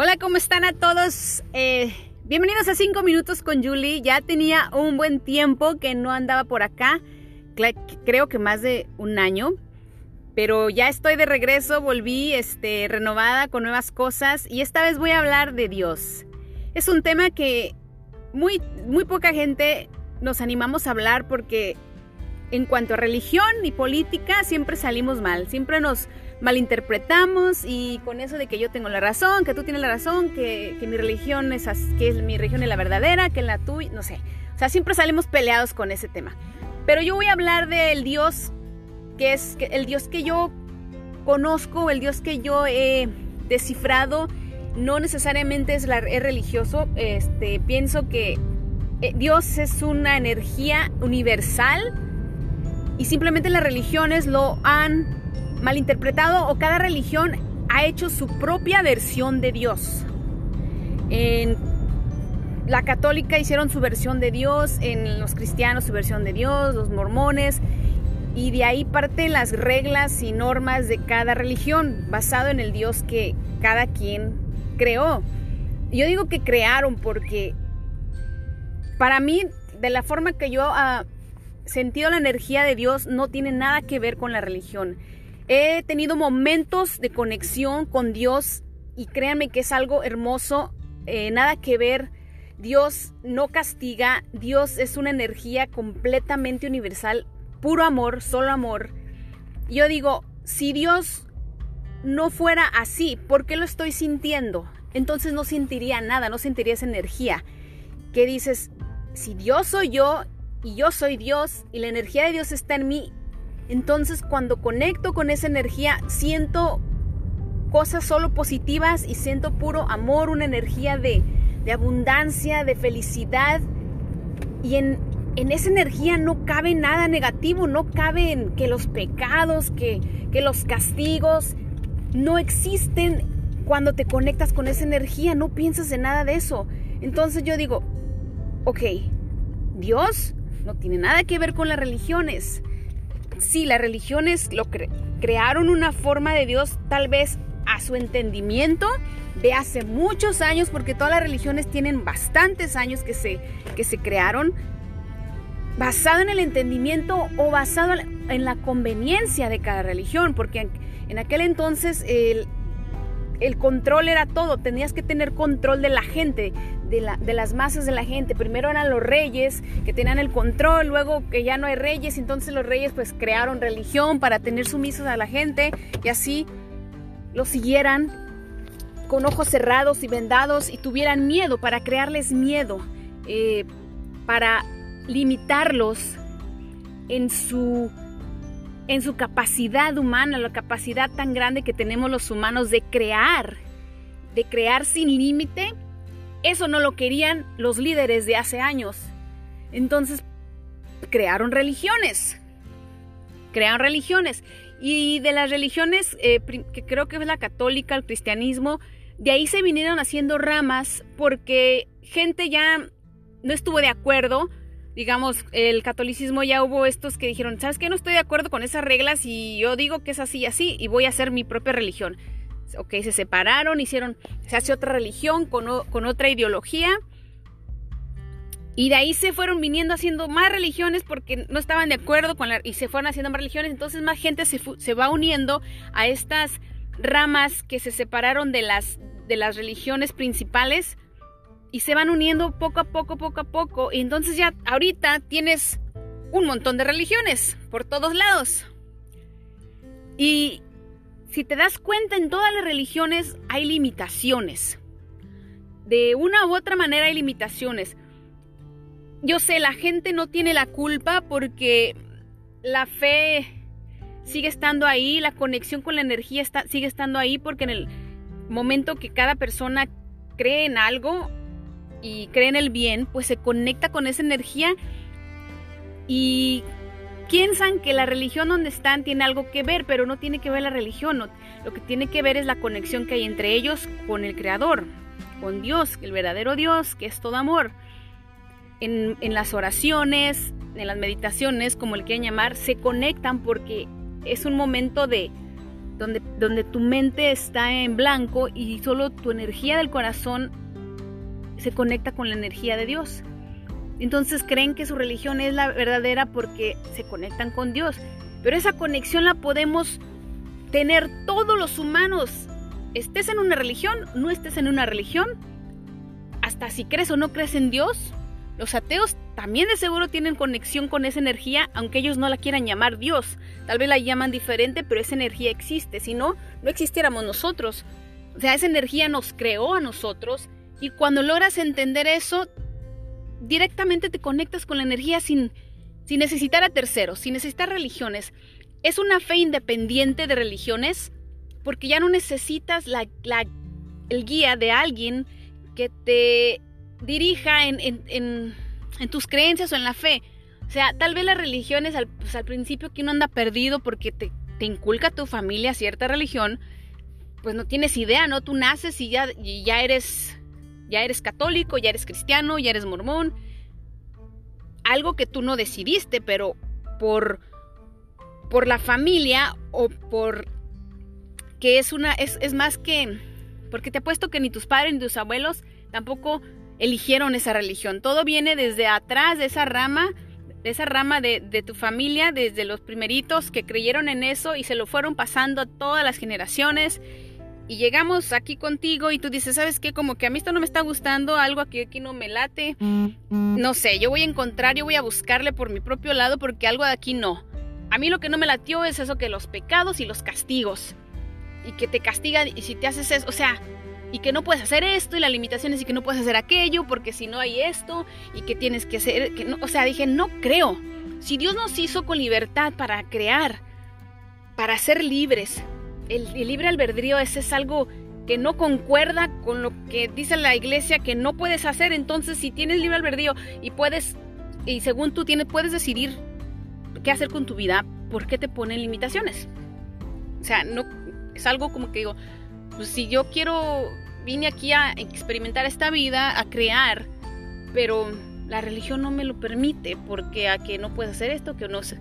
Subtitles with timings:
[0.00, 1.42] Hola, ¿cómo están a todos?
[1.52, 4.00] Eh, bienvenidos a 5 minutos con Julie.
[4.00, 7.00] Ya tenía un buen tiempo que no andaba por acá,
[8.04, 9.54] creo que más de un año,
[10.36, 15.10] pero ya estoy de regreso, volví este, renovada con nuevas cosas y esta vez voy
[15.10, 16.24] a hablar de Dios.
[16.74, 17.74] Es un tema que
[18.32, 19.88] muy, muy poca gente
[20.20, 21.76] nos animamos a hablar porque
[22.52, 26.06] en cuanto a religión y política siempre salimos mal, siempre nos
[26.40, 30.30] malinterpretamos y con eso de que yo tengo la razón, que tú tienes la razón,
[30.30, 31.66] que, mi religión es
[31.98, 34.20] que mi religión es la verdadera, que la tuya, no sé.
[34.54, 36.34] O sea, siempre salimos peleados con ese tema.
[36.86, 38.52] Pero yo voy a hablar del Dios
[39.18, 40.50] que es el Dios que yo
[41.24, 43.08] conozco, el Dios que yo he
[43.48, 44.28] descifrado,
[44.76, 46.88] no necesariamente es, la, es religioso.
[46.94, 48.38] Este, pienso que
[49.02, 51.82] eh, Dios es una energía universal
[52.96, 55.27] y simplemente las religiones lo han
[55.62, 57.32] malinterpretado o cada religión
[57.68, 60.04] ha hecho su propia versión de Dios.
[61.10, 61.56] En
[62.66, 66.90] la católica hicieron su versión de Dios, en los cristianos su versión de Dios, los
[66.90, 67.60] mormones,
[68.34, 73.02] y de ahí parten las reglas y normas de cada religión, basado en el Dios
[73.02, 74.34] que cada quien
[74.76, 75.22] creó.
[75.90, 77.54] Yo digo que crearon porque
[78.98, 79.46] para mí,
[79.80, 83.98] de la forma que yo he sentido la energía de Dios, no tiene nada que
[83.98, 84.98] ver con la religión.
[85.50, 88.62] He tenido momentos de conexión con Dios
[88.96, 90.74] y créanme que es algo hermoso,
[91.06, 92.10] eh, nada que ver.
[92.58, 97.26] Dios no castiga, Dios es una energía completamente universal,
[97.62, 98.90] puro amor, solo amor.
[99.70, 101.26] Yo digo, si Dios
[102.04, 104.68] no fuera así, ¿por qué lo estoy sintiendo?
[104.92, 107.42] Entonces no sentiría nada, no sentiría esa energía.
[108.12, 108.70] Que dices,
[109.14, 110.24] si Dios soy yo
[110.62, 113.12] y yo soy Dios y la energía de Dios está en mí,
[113.68, 116.80] entonces cuando conecto con esa energía, siento
[117.70, 121.22] cosas solo positivas y siento puro amor, una energía de,
[121.72, 123.60] abundancia, de felicidad.
[124.62, 124.98] Y en,
[125.36, 130.00] esa energía no cabe nada negativo, no caben que los pecados, que,
[130.32, 131.54] que los castigos
[132.14, 133.26] no existen
[133.66, 136.66] cuando te conectas con esa energía, no piensas en nada de eso.
[137.02, 137.82] Entonces yo digo,
[138.64, 138.80] ok,
[139.76, 140.34] Dios
[140.64, 142.62] no tiene nada que ver con las religiones
[143.38, 144.66] sí, las religiones lo
[145.20, 148.86] crearon una forma de Dios tal vez a su entendimiento
[149.42, 153.40] de hace muchos años, porque todas las religiones tienen bastantes años que se,
[153.76, 154.52] que se crearon,
[155.78, 157.94] basado en el entendimiento o basado
[158.28, 160.70] en la conveniencia de cada religión, porque en,
[161.08, 162.48] en aquel entonces el,
[163.40, 166.52] el control era todo, tenías que tener control de la gente,
[166.88, 168.34] de, la, de, las masas de la gente.
[168.34, 172.52] Primero eran los reyes que tenían el control, luego que ya no hay reyes, entonces
[172.54, 175.70] los reyes pues crearon religión para tener sumisos a la gente
[176.02, 176.46] y así
[177.34, 178.10] lo siguieran
[179.06, 182.78] con ojos cerrados y vendados y tuvieran miedo, para crearles miedo,
[183.26, 183.64] eh,
[184.26, 184.64] para
[185.06, 186.16] limitarlos
[187.08, 187.90] en su
[188.88, 193.56] en su capacidad humana, la capacidad tan grande que tenemos los humanos de crear,
[194.34, 195.74] de crear sin límite,
[196.42, 198.96] eso no lo querían los líderes de hace años.
[199.72, 200.24] Entonces,
[201.10, 202.40] crearon religiones.
[203.52, 204.42] Crearon religiones.
[204.80, 206.40] Y de las religiones, eh,
[206.72, 208.80] que creo que es la católica, el cristianismo,
[209.18, 212.88] de ahí se vinieron haciendo ramas porque gente ya
[213.42, 214.48] no estuvo de acuerdo
[214.98, 217.88] digamos, el catolicismo ya hubo estos que dijeron, ¿sabes qué?
[217.88, 220.76] No estoy de acuerdo con esas reglas y yo digo que es así y así
[220.76, 222.16] y voy a hacer mi propia religión.
[222.76, 224.16] Ok, se separaron, hicieron,
[224.48, 226.88] se hace otra religión con, con otra ideología.
[228.74, 232.48] Y de ahí se fueron viniendo haciendo más religiones porque no estaban de acuerdo con
[232.48, 232.60] la...
[232.64, 233.70] y se fueron haciendo más religiones.
[233.70, 236.60] Entonces más gente se, se va uniendo a estas
[236.98, 238.98] ramas que se separaron de las,
[239.28, 240.98] de las religiones principales
[241.70, 243.92] y se van uniendo poco a poco, poco a poco.
[243.92, 245.80] Y entonces ya ahorita tienes
[246.32, 248.66] un montón de religiones por todos lados.
[250.16, 250.62] Y
[251.30, 254.78] si te das cuenta, en todas las religiones hay limitaciones.
[255.86, 257.96] De una u otra manera hay limitaciones.
[259.22, 261.96] Yo sé, la gente no tiene la culpa porque
[262.62, 263.46] la fe
[264.24, 267.88] sigue estando ahí, la conexión con la energía está, sigue estando ahí porque en el
[268.48, 269.88] momento que cada persona
[270.36, 271.30] cree en algo,
[272.02, 274.74] y cree en el bien, pues se conecta con esa energía
[276.06, 276.62] y
[277.28, 280.62] piensan que la religión donde están tiene algo que ver, pero no tiene que ver
[280.62, 281.18] la religión.
[281.64, 284.84] lo que tiene que ver es la conexión que hay entre ellos con el Creador,
[285.40, 287.72] con Dios, el verdadero Dios, que es todo amor.
[288.80, 293.88] En, las oraciones, en las meditaciones, como el quieran llamar, se conectan porque
[294.24, 295.30] es un momento de,
[295.98, 300.52] donde, donde tu mente está en blanco y solo tu energía del corazón
[301.58, 303.22] se conecta con la energía de Dios.
[303.98, 307.96] Entonces creen que su religión es la verdadera porque se conectan con Dios.
[308.42, 309.98] Pero esa conexión la podemos
[310.70, 312.30] tener todos los humanos.
[312.94, 315.28] Estés en una religión, no estés en una religión.
[316.42, 318.12] Hasta si crees o no crees en Dios.
[318.56, 322.66] Los ateos también de seguro tienen conexión con esa energía, aunque ellos no la quieran
[322.66, 323.38] llamar Dios.
[323.66, 326.00] Tal vez la llaman diferente, pero esa energía existe.
[326.00, 327.84] Si no, no existiéramos nosotros.
[328.36, 330.48] O sea, esa energía nos creó a nosotros.
[330.80, 332.48] Y cuando logras entender eso,
[333.40, 335.52] directamente te conectas con la energía sin,
[336.04, 338.32] sin necesitar a terceros, sin necesitar religiones.
[338.82, 341.12] Es una fe independiente de religiones
[341.64, 343.06] porque ya no necesitas la,
[344.08, 345.26] el guía de alguien
[345.74, 346.60] que te
[347.02, 348.54] dirija en, en,
[349.10, 350.22] tus creencias o en la fe.
[350.66, 354.12] O sea, tal vez las religiones al, pues, al principio que uno anda perdido porque
[354.12, 356.58] te, te, inculca tu familia cierta religión,
[357.42, 358.40] pues no tienes idea, ¿no?
[358.40, 360.38] Tú naces y ya, y ya eres
[360.88, 363.34] ya eres católico, ya eres cristiano, ya eres mormón.
[364.84, 366.56] Algo que tú no decidiste, pero
[366.98, 367.40] por,
[368.50, 370.48] por la familia o por
[371.60, 373.18] que es una, es, es más que,
[373.70, 376.40] porque te apuesto que ni tus padres ni tus abuelos tampoco
[376.78, 378.00] eligieron esa religión.
[378.00, 380.10] Todo viene desde atrás de esa rama,
[380.62, 384.62] de esa rama de, de, tu familia, desde los primeritos que creyeron en eso y
[384.62, 387.00] se lo fueron pasando a todas las generaciones
[387.68, 389.92] y llegamos aquí contigo y tú dices, ¿sabes qué?
[389.92, 392.76] Como que a mí esto no me está gustando, algo aquí, aquí no me late.
[392.80, 396.66] No sé, yo voy a encontrar, yo voy a buscarle por mi propio lado porque
[396.66, 397.44] algo de aquí no.
[397.90, 400.94] A mí lo que no me latió es eso que los pecados y los castigos.
[401.66, 403.60] Y que te castigan y si te haces eso, o sea,
[404.12, 406.86] y que no puedes hacer esto y las limitaciones y que no puedes hacer aquello
[406.86, 410.06] porque si no hay esto y que tienes que hacer, que no, o sea, dije,
[410.06, 410.80] no creo.
[411.20, 413.60] Si Dios nos hizo con libertad para crear,
[414.56, 415.62] para ser libres,
[416.08, 417.88] el, libre albedrío ese es algo
[418.26, 421.92] que no concuerda con lo que dice la iglesia que no puedes hacer.
[421.92, 424.16] Entonces, si tienes libre albedrío y puedes,
[424.66, 426.16] y según tú tienes, puedes decidir
[427.02, 429.48] qué hacer con tu vida, ¿por qué te ponen limitaciones?
[430.40, 430.84] O sea, no
[431.34, 432.16] es algo como que digo,
[432.76, 433.90] pues si yo quiero,
[434.24, 437.06] vine aquí a experimentar esta vida, a crear,
[437.72, 438.10] pero
[438.46, 441.82] la religión no me lo permite, porque a que no puedes hacer esto, que no
[441.82, 441.98] sé.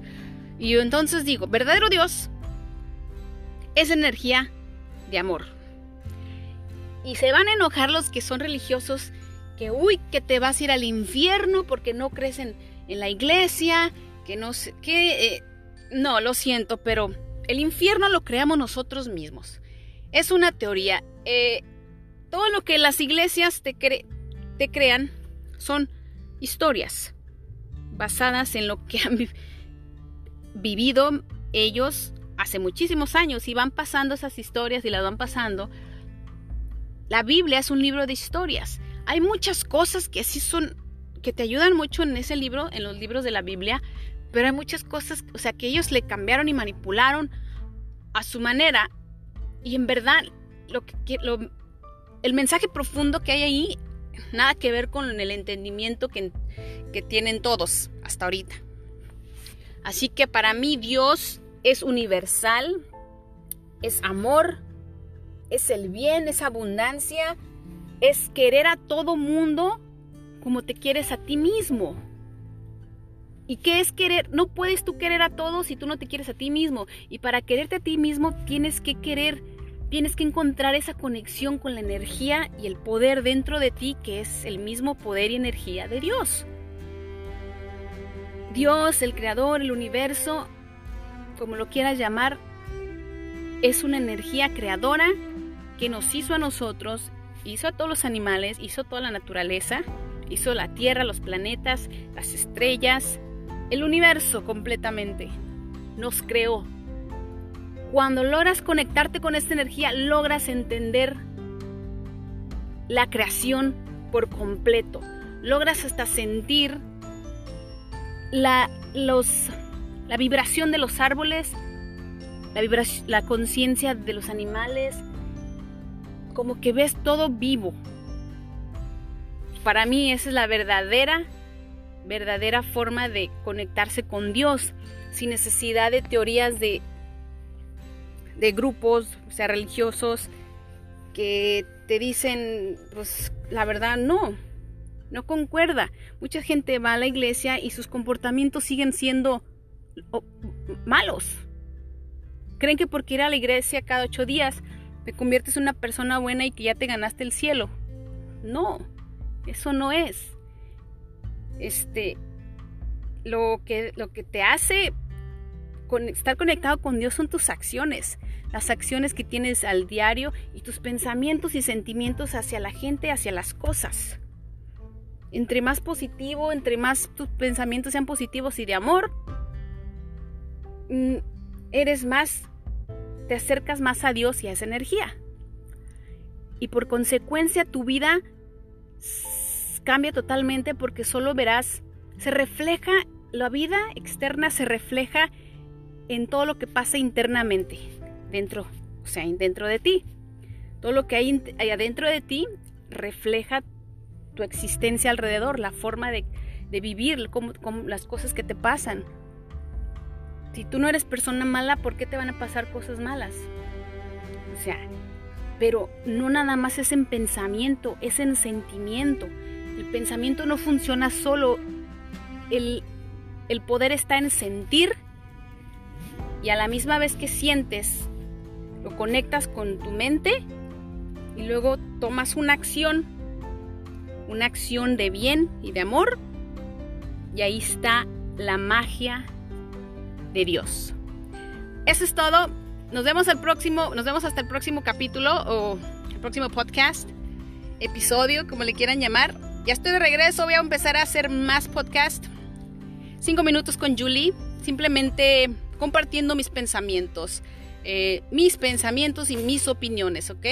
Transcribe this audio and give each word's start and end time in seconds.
Y 0.60 0.69
yo 0.69 0.81
entonces 0.81 1.24
digo, 1.24 1.48
verdadero 1.48 1.89
Dios 1.89 2.30
es 3.77 3.91
energía 3.91 4.50
de 5.12 5.19
amor. 5.19 5.45
Y 7.06 7.15
se 7.15 7.31
van 7.31 7.47
a 7.47 7.53
enojar 7.53 7.91
los 7.91 8.09
que 8.09 8.21
son 8.21 8.39
religiosos, 8.39 9.12
que 9.56 9.69
uy, 9.69 10.01
que 10.12 10.19
te 10.19 10.39
vas 10.39 10.59
a 10.59 10.63
ir 10.63 10.71
al 10.71 10.83
infierno 10.83 11.63
porque 11.63 11.94
no 11.94 12.09
crees 12.09 12.39
en, 12.39 12.56
la 12.88 13.09
iglesia, 13.09 13.94
que 14.25 14.35
no 14.35 14.53
sé, 14.53 14.74
que... 14.81 15.35
Eh, 15.35 15.44
no, 15.91 16.19
lo 16.19 16.33
siento, 16.33 16.77
pero 16.77 17.12
el 17.47 17.59
infierno 17.59 18.09
lo 18.09 18.24
creamos 18.24 18.57
nosotros 18.57 19.07
mismos. 19.07 19.62
Es 20.12 20.31
una 20.31 20.51
teoría. 20.51 21.03
Eh, 21.24 21.63
todo 22.29 22.50
lo 22.50 22.62
que 22.63 22.77
las 22.77 23.00
iglesias 23.00 23.62
te, 23.62 23.74
te 23.74 24.69
crean 24.69 25.12
son 25.57 25.89
historias 26.39 27.13
basadas 27.91 28.56
en 28.56 28.68
lo 28.68 28.85
que 28.85 29.00
han 29.00 29.18
vivido 30.56 31.24
ellos 31.53 32.13
hace 32.47 32.59
muchísimos 32.59 33.15
años 33.15 33.47
y 33.47 33.53
van 33.53 33.71
pasando 33.71 34.15
esas 34.15 34.39
historias 34.39 34.85
y 34.85 34.89
las 34.89 35.03
van 35.03 35.17
pasando. 35.17 35.69
La 37.09 37.23
Biblia 37.23 37.59
es 37.59 37.69
un 37.71 37.81
libro 37.81 38.07
de 38.07 38.13
historias. 38.13 38.79
Hay 39.05 39.21
muchas 39.21 39.63
cosas 39.63 40.09
que 40.09 40.23
sí 40.23 40.39
son, 40.39 40.75
que 41.21 41.33
te 41.33 41.44
ayudan 41.44 41.75
mucho 41.75 42.03
en 42.03 42.15
ese 42.17 42.35
libro, 42.35 42.69
en 42.71 42.83
los 42.83 42.97
libros 42.97 43.23
de 43.23 43.31
la 43.31 43.41
Biblia, 43.41 43.81
pero 44.31 44.47
hay 44.47 44.53
muchas 44.53 44.83
cosas, 44.83 45.23
o 45.33 45.38
sea, 45.38 45.53
que 45.53 45.67
ellos 45.67 45.91
le 45.91 46.01
cambiaron 46.01 46.47
y 46.47 46.53
manipularon 46.53 47.31
a 48.13 48.23
su 48.23 48.39
manera. 48.39 48.89
Y 49.63 49.75
en 49.75 49.85
verdad, 49.85 50.23
lo 50.69 50.85
que, 50.85 51.17
lo, 51.21 51.39
el 52.23 52.33
mensaje 52.33 52.67
profundo 52.67 53.21
que 53.21 53.33
hay 53.33 53.43
ahí, 53.43 53.77
nada 54.31 54.55
que 54.55 54.71
ver 54.71 54.89
con 54.89 55.19
el 55.19 55.31
entendimiento 55.31 56.07
que, 56.07 56.31
que 56.93 57.01
tienen 57.01 57.41
todos 57.41 57.89
hasta 58.03 58.25
ahorita. 58.25 58.55
Así 59.83 60.09
que 60.09 60.27
para 60.27 60.53
mí 60.53 60.75
Dios 60.75 61.41
es 61.71 61.83
universal, 61.83 62.85
es 63.81 64.01
amor, 64.03 64.59
es 65.50 65.69
el 65.69 65.89
bien, 65.89 66.27
es 66.29 66.41
abundancia, 66.41 67.36
es 68.00 68.29
querer 68.29 68.67
a 68.67 68.77
todo 68.77 69.17
mundo 69.17 69.81
como 70.41 70.62
te 70.62 70.74
quieres 70.74 71.12
a 71.12 71.17
ti 71.17 71.36
mismo. 71.36 71.95
¿Y 73.47 73.57
qué 73.57 73.81
es 73.81 73.91
querer? 73.91 74.29
No 74.29 74.47
puedes 74.47 74.86
tú 74.86 74.97
querer 74.97 75.21
a 75.21 75.29
todos 75.29 75.67
si 75.67 75.75
tú 75.75 75.88
no 75.88 75.97
te 75.97 76.07
quieres 76.07 76.29
a 76.29 76.33
ti 76.33 76.51
mismo. 76.51 76.86
Y 77.09 77.19
para 77.19 77.41
quererte 77.41 77.77
a 77.77 77.79
ti 77.79 77.97
mismo 77.97 78.33
tienes 78.45 78.79
que 78.79 78.95
querer, 78.95 79.43
tienes 79.89 80.15
que 80.15 80.24
encontrar 80.24 80.74
esa 80.75 80.93
conexión 80.93 81.57
con 81.57 81.74
la 81.74 81.81
energía 81.81 82.50
y 82.62 82.67
el 82.67 82.77
poder 82.77 83.24
dentro 83.24 83.59
de 83.59 83.71
ti 83.71 83.97
que 84.03 84.21
es 84.21 84.45
el 84.45 84.59
mismo 84.59 84.95
poder 84.95 85.31
y 85.31 85.36
energía 85.36 85.89
de 85.89 86.00
Dios. 86.00 86.45
Dios, 88.53 89.01
el 89.01 89.13
creador, 89.13 89.62
el 89.62 89.71
universo, 89.71 90.47
como 91.38 91.56
lo 91.56 91.70
quieras 91.70 91.98
llamar, 91.98 92.38
es 93.62 93.84
una 93.84 93.98
energía 93.98 94.53
creadora 94.53 95.08
que 95.77 95.89
nos 95.89 96.13
hizo 96.13 96.36
a 96.36 96.39
nosotros, 96.39 97.12
hizo 97.44 97.67
a 97.67 97.72
todos 97.72 97.89
los 97.89 98.06
animales, 98.06 98.58
hizo 98.60 98.84
toda 98.84 99.01
la 99.01 99.12
naturaleza, 99.12 99.84
hizo 100.29 100.53
la 100.53 100.74
Tierra, 100.74 101.03
los 101.03 101.20
planetas, 101.20 101.89
las 102.15 102.34
estrellas, 102.34 103.20
el 103.70 103.84
universo 103.84 104.44
completamente. 104.44 105.29
Nos 105.98 106.22
creó. 106.22 106.65
Cuando 107.91 108.24
logras 108.24 108.62
conectarte 108.62 109.20
con 109.22 109.36
esta 109.36 109.53
energía, 109.53 109.94
logras 109.94 110.50
entender 110.50 111.15
la 112.88 113.10
creación 113.10 113.75
por 114.12 114.29
completo. 114.29 115.01
Logras 115.41 115.86
hasta 115.86 116.06
sentir 116.06 116.79
la, 118.32 118.70
los 118.94 119.50
la 120.07 120.17
vibración 120.17 120.71
de 120.71 120.77
los 120.77 120.99
árboles, 120.99 121.51
la, 122.53 122.83
la 123.07 123.21
conciencia 123.23 123.95
de 123.95 124.13
los 124.13 124.29
animales, 124.29 124.95
como 126.33 126.61
que 126.61 126.71
ves 126.71 126.95
todo 127.03 127.29
vivo. 127.29 127.73
Para 129.63 129.85
mí 129.85 130.11
esa 130.11 130.29
es 130.29 130.35
la 130.35 130.47
verdadera, 130.47 131.23
verdadera 132.05 132.63
forma 132.63 133.09
de 133.09 133.29
conectarse 133.43 134.03
con 134.03 134.33
Dios, 134.33 134.73
sin 135.11 135.29
necesidad 135.29 135.91
de 135.91 136.01
teorías 136.01 136.59
de, 136.59 136.81
de 138.37 138.51
grupos, 138.51 139.09
o 139.27 139.31
sea, 139.31 139.47
religiosos, 139.47 140.29
que 141.13 141.65
te 141.87 141.99
dicen, 141.99 142.77
pues 142.93 143.33
la 143.49 143.65
verdad 143.65 143.97
no, 143.97 144.35
no 145.09 145.25
concuerda. 145.25 145.91
Mucha 146.21 146.41
gente 146.41 146.79
va 146.79 146.93
a 146.93 146.97
la 146.97 147.07
iglesia 147.07 147.59
y 147.59 147.71
sus 147.71 147.87
comportamientos 147.87 148.63
siguen 148.63 148.93
siendo 148.93 149.43
malos. 150.86 151.48
Creen 152.58 152.77
que 152.77 152.88
porque 152.88 153.16
ir 153.16 153.22
a 153.22 153.30
la 153.30 153.36
iglesia 153.36 153.82
cada 153.82 154.06
ocho 154.06 154.25
días 154.25 154.63
te 155.06 155.13
conviertes 155.13 155.56
en 155.58 155.63
una 155.63 155.74
persona 155.74 156.20
buena 156.20 156.46
y 156.46 156.51
que 156.51 156.63
ya 156.63 156.75
te 156.75 156.88
ganaste 156.88 157.24
el 157.24 157.32
cielo. 157.32 157.70
No, 158.44 158.80
eso 159.46 159.74
no 159.74 159.92
es. 159.92 160.38
Este, 161.60 162.18
lo 163.24 163.62
que, 163.66 163.94
lo 163.96 164.10
que 164.12 164.24
te 164.24 164.44
hace 164.44 164.94
estar 166.10 166.36
conectado 166.36 166.80
con 166.80 167.00
Dios 167.00 167.13
son 167.13 167.30
tus 167.30 167.50
acciones, 167.50 168.20
las 168.51 168.70
acciones 168.70 169.13
que 169.13 169.24
tienes 169.24 169.63
al 169.63 169.88
diario 169.88 170.34
y 170.54 170.62
tus 170.62 170.80
pensamientos 170.80 171.56
y 171.56 171.62
sentimientos 171.62 172.36
hacia 172.36 172.60
la 172.60 172.72
gente, 172.72 173.12
hacia 173.12 173.32
las 173.32 173.54
cosas. 173.54 174.20
Entre 175.32 175.62
más 175.62 175.82
positivo, 175.82 176.51
entre 176.51 176.77
más 176.77 177.10
tus 177.16 177.27
pensamientos 177.30 177.94
sean 177.94 178.06
positivos 178.06 178.60
y 178.60 178.66
de 178.66 178.74
amor, 178.74 179.12
eres 181.72 182.06
más, 182.06 182.44
te 183.27 183.36
acercas 183.36 183.82
más 183.82 184.03
a 184.03 184.13
Dios 184.13 184.44
y 184.44 184.48
a 184.48 184.51
esa 184.51 184.65
energía. 184.65 185.15
Y 186.60 186.70
por 186.70 186.88
consecuencia 186.88 187.65
tu 187.65 187.84
vida 187.84 188.20
cambia 189.84 190.12
totalmente 190.12 190.75
porque 190.75 191.03
solo 191.03 191.34
verás, 191.34 191.82
se 192.17 192.32
refleja, 192.32 192.91
la 193.32 193.50
vida 193.50 193.77
externa 193.96 194.50
se 194.50 194.65
refleja 194.65 195.32
en 196.10 196.27
todo 196.27 196.46
lo 196.46 196.58
que 196.58 196.67
pasa 196.67 196.98
internamente, 196.98 197.77
dentro, 198.32 198.65
o 199.03 199.08
sea, 199.08 199.25
dentro 199.25 199.67
de 199.67 199.79
ti. 199.79 200.06
Todo 200.82 200.91
lo 200.91 201.08
que 201.08 201.15
hay, 201.15 201.41
adentro 201.72 202.10
de 202.10 202.22
ti 202.22 202.48
refleja 202.89 203.63
tu 204.36 204.44
existencia 204.44 205.12
alrededor, 205.12 205.60
la 205.60 205.72
forma 205.72 206.12
de, 206.12 206.25
vivir, 206.70 207.29
las 207.86 208.06
cosas 208.06 208.34
que 208.34 208.44
te 208.44 208.56
pasan. 208.56 209.03
Si 210.57 210.65
tú 210.65 210.79
no 210.79 210.89
eres 210.89 211.05
persona 211.05 211.45
mala, 211.45 211.75
¿por 211.75 211.97
qué 211.97 212.07
te 212.07 212.17
van 212.17 212.31
a 212.31 212.39
pasar 212.39 212.71
cosas 212.71 212.97
malas? 212.97 213.35
O 214.57 214.63
sea, 214.63 214.75
pero 215.59 215.87
no 216.07 216.31
nada 216.31 216.55
más 216.55 216.79
es 216.79 216.91
en 216.91 217.05
pensamiento, 217.05 217.95
es 218.01 218.19
en 218.19 218.35
sentimiento. 218.35 219.27
El 219.27 219.85
pensamiento 219.91 220.47
no 220.47 220.57
funciona 220.57 221.11
solo. 221.11 221.59
El, 222.49 222.81
el 223.49 223.61
poder 223.61 223.91
está 223.91 224.17
en 224.17 224.31
sentir 224.31 224.93
y 226.41 226.49
a 226.49 226.55
la 226.55 226.67
misma 226.67 226.97
vez 226.97 227.15
que 227.15 227.27
sientes, 227.27 228.09
lo 228.83 228.95
conectas 228.95 229.47
con 229.47 229.77
tu 229.77 229.91
mente 229.91 230.43
y 231.35 231.45
luego 231.45 231.77
tomas 231.99 232.35
una 232.35 232.53
acción, 232.53 233.05
una 234.27 234.47
acción 234.47 234.97
de 234.97 235.11
bien 235.11 235.51
y 235.61 235.71
de 235.71 235.81
amor 235.81 236.17
y 237.35 237.43
ahí 237.43 237.59
está 237.59 238.07
la 238.37 238.57
magia 238.57 239.23
Dios. 240.46 240.94
Eso 241.86 242.03
es 242.03 242.13
todo. 242.13 242.50
Nos 242.91 243.03
vemos 243.03 243.27
el 243.27 243.38
próximo, 243.39 243.94
nos 243.96 244.06
vemos 244.06 244.24
hasta 244.24 244.41
el 244.41 244.48
próximo 244.48 244.84
capítulo 244.84 245.44
o 245.46 245.79
el 246.10 246.20
próximo 246.20 246.50
podcast, 246.50 247.10
episodio, 247.79 248.48
como 248.48 248.63
le 248.63 248.74
quieran 248.74 249.00
llamar. 249.00 249.36
Ya 249.65 249.74
estoy 249.74 249.91
de 249.91 250.00
regreso, 250.00 250.46
voy 250.46 250.53
a 250.53 250.60
empezar 250.60 250.96
a 250.96 251.01
hacer 251.01 251.29
más 251.29 251.67
podcast. 251.67 252.25
Cinco 253.20 253.44
minutos 253.44 253.77
con 253.77 253.98
Julie. 253.98 254.34
Simplemente 254.63 255.50
compartiendo 255.79 256.36
mis 256.36 256.50
pensamientos, 256.50 257.41
eh, 257.84 258.22
mis 258.32 258.58
pensamientos 258.58 259.29
y 259.29 259.38
mis 259.38 259.67
opiniones, 259.67 260.29
¿ok? 260.29 260.46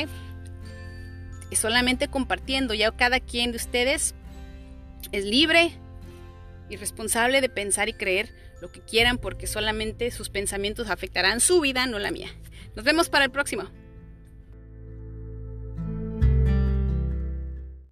Y 1.51 1.56
solamente 1.56 2.08
compartiendo, 2.08 2.74
ya 2.74 2.92
cada 2.92 3.20
quien 3.20 3.51
de 3.51 3.58
ustedes 3.58 4.15
es 5.12 5.25
libre 5.25 5.72
y 6.70 6.77
responsable 6.77 7.42
de 7.42 7.50
pensar 7.50 7.89
y 7.89 7.94
creer 7.94 8.34
lo 8.65 8.72
que 8.72 8.81
quieran 8.81 9.19
porque 9.19 9.45
solamente 9.45 10.10
sus 10.10 10.29
pensamientos 10.29 10.89
afectarán 10.89 11.39
su 11.39 11.62
vida, 11.62 11.86
no 11.86 12.00
la 12.00 12.10
mía. 12.10 12.29
Nos 12.75 12.84
vemos 12.84 13.10
para 13.10 13.25
el 13.25 13.31
próximo. 13.31 13.69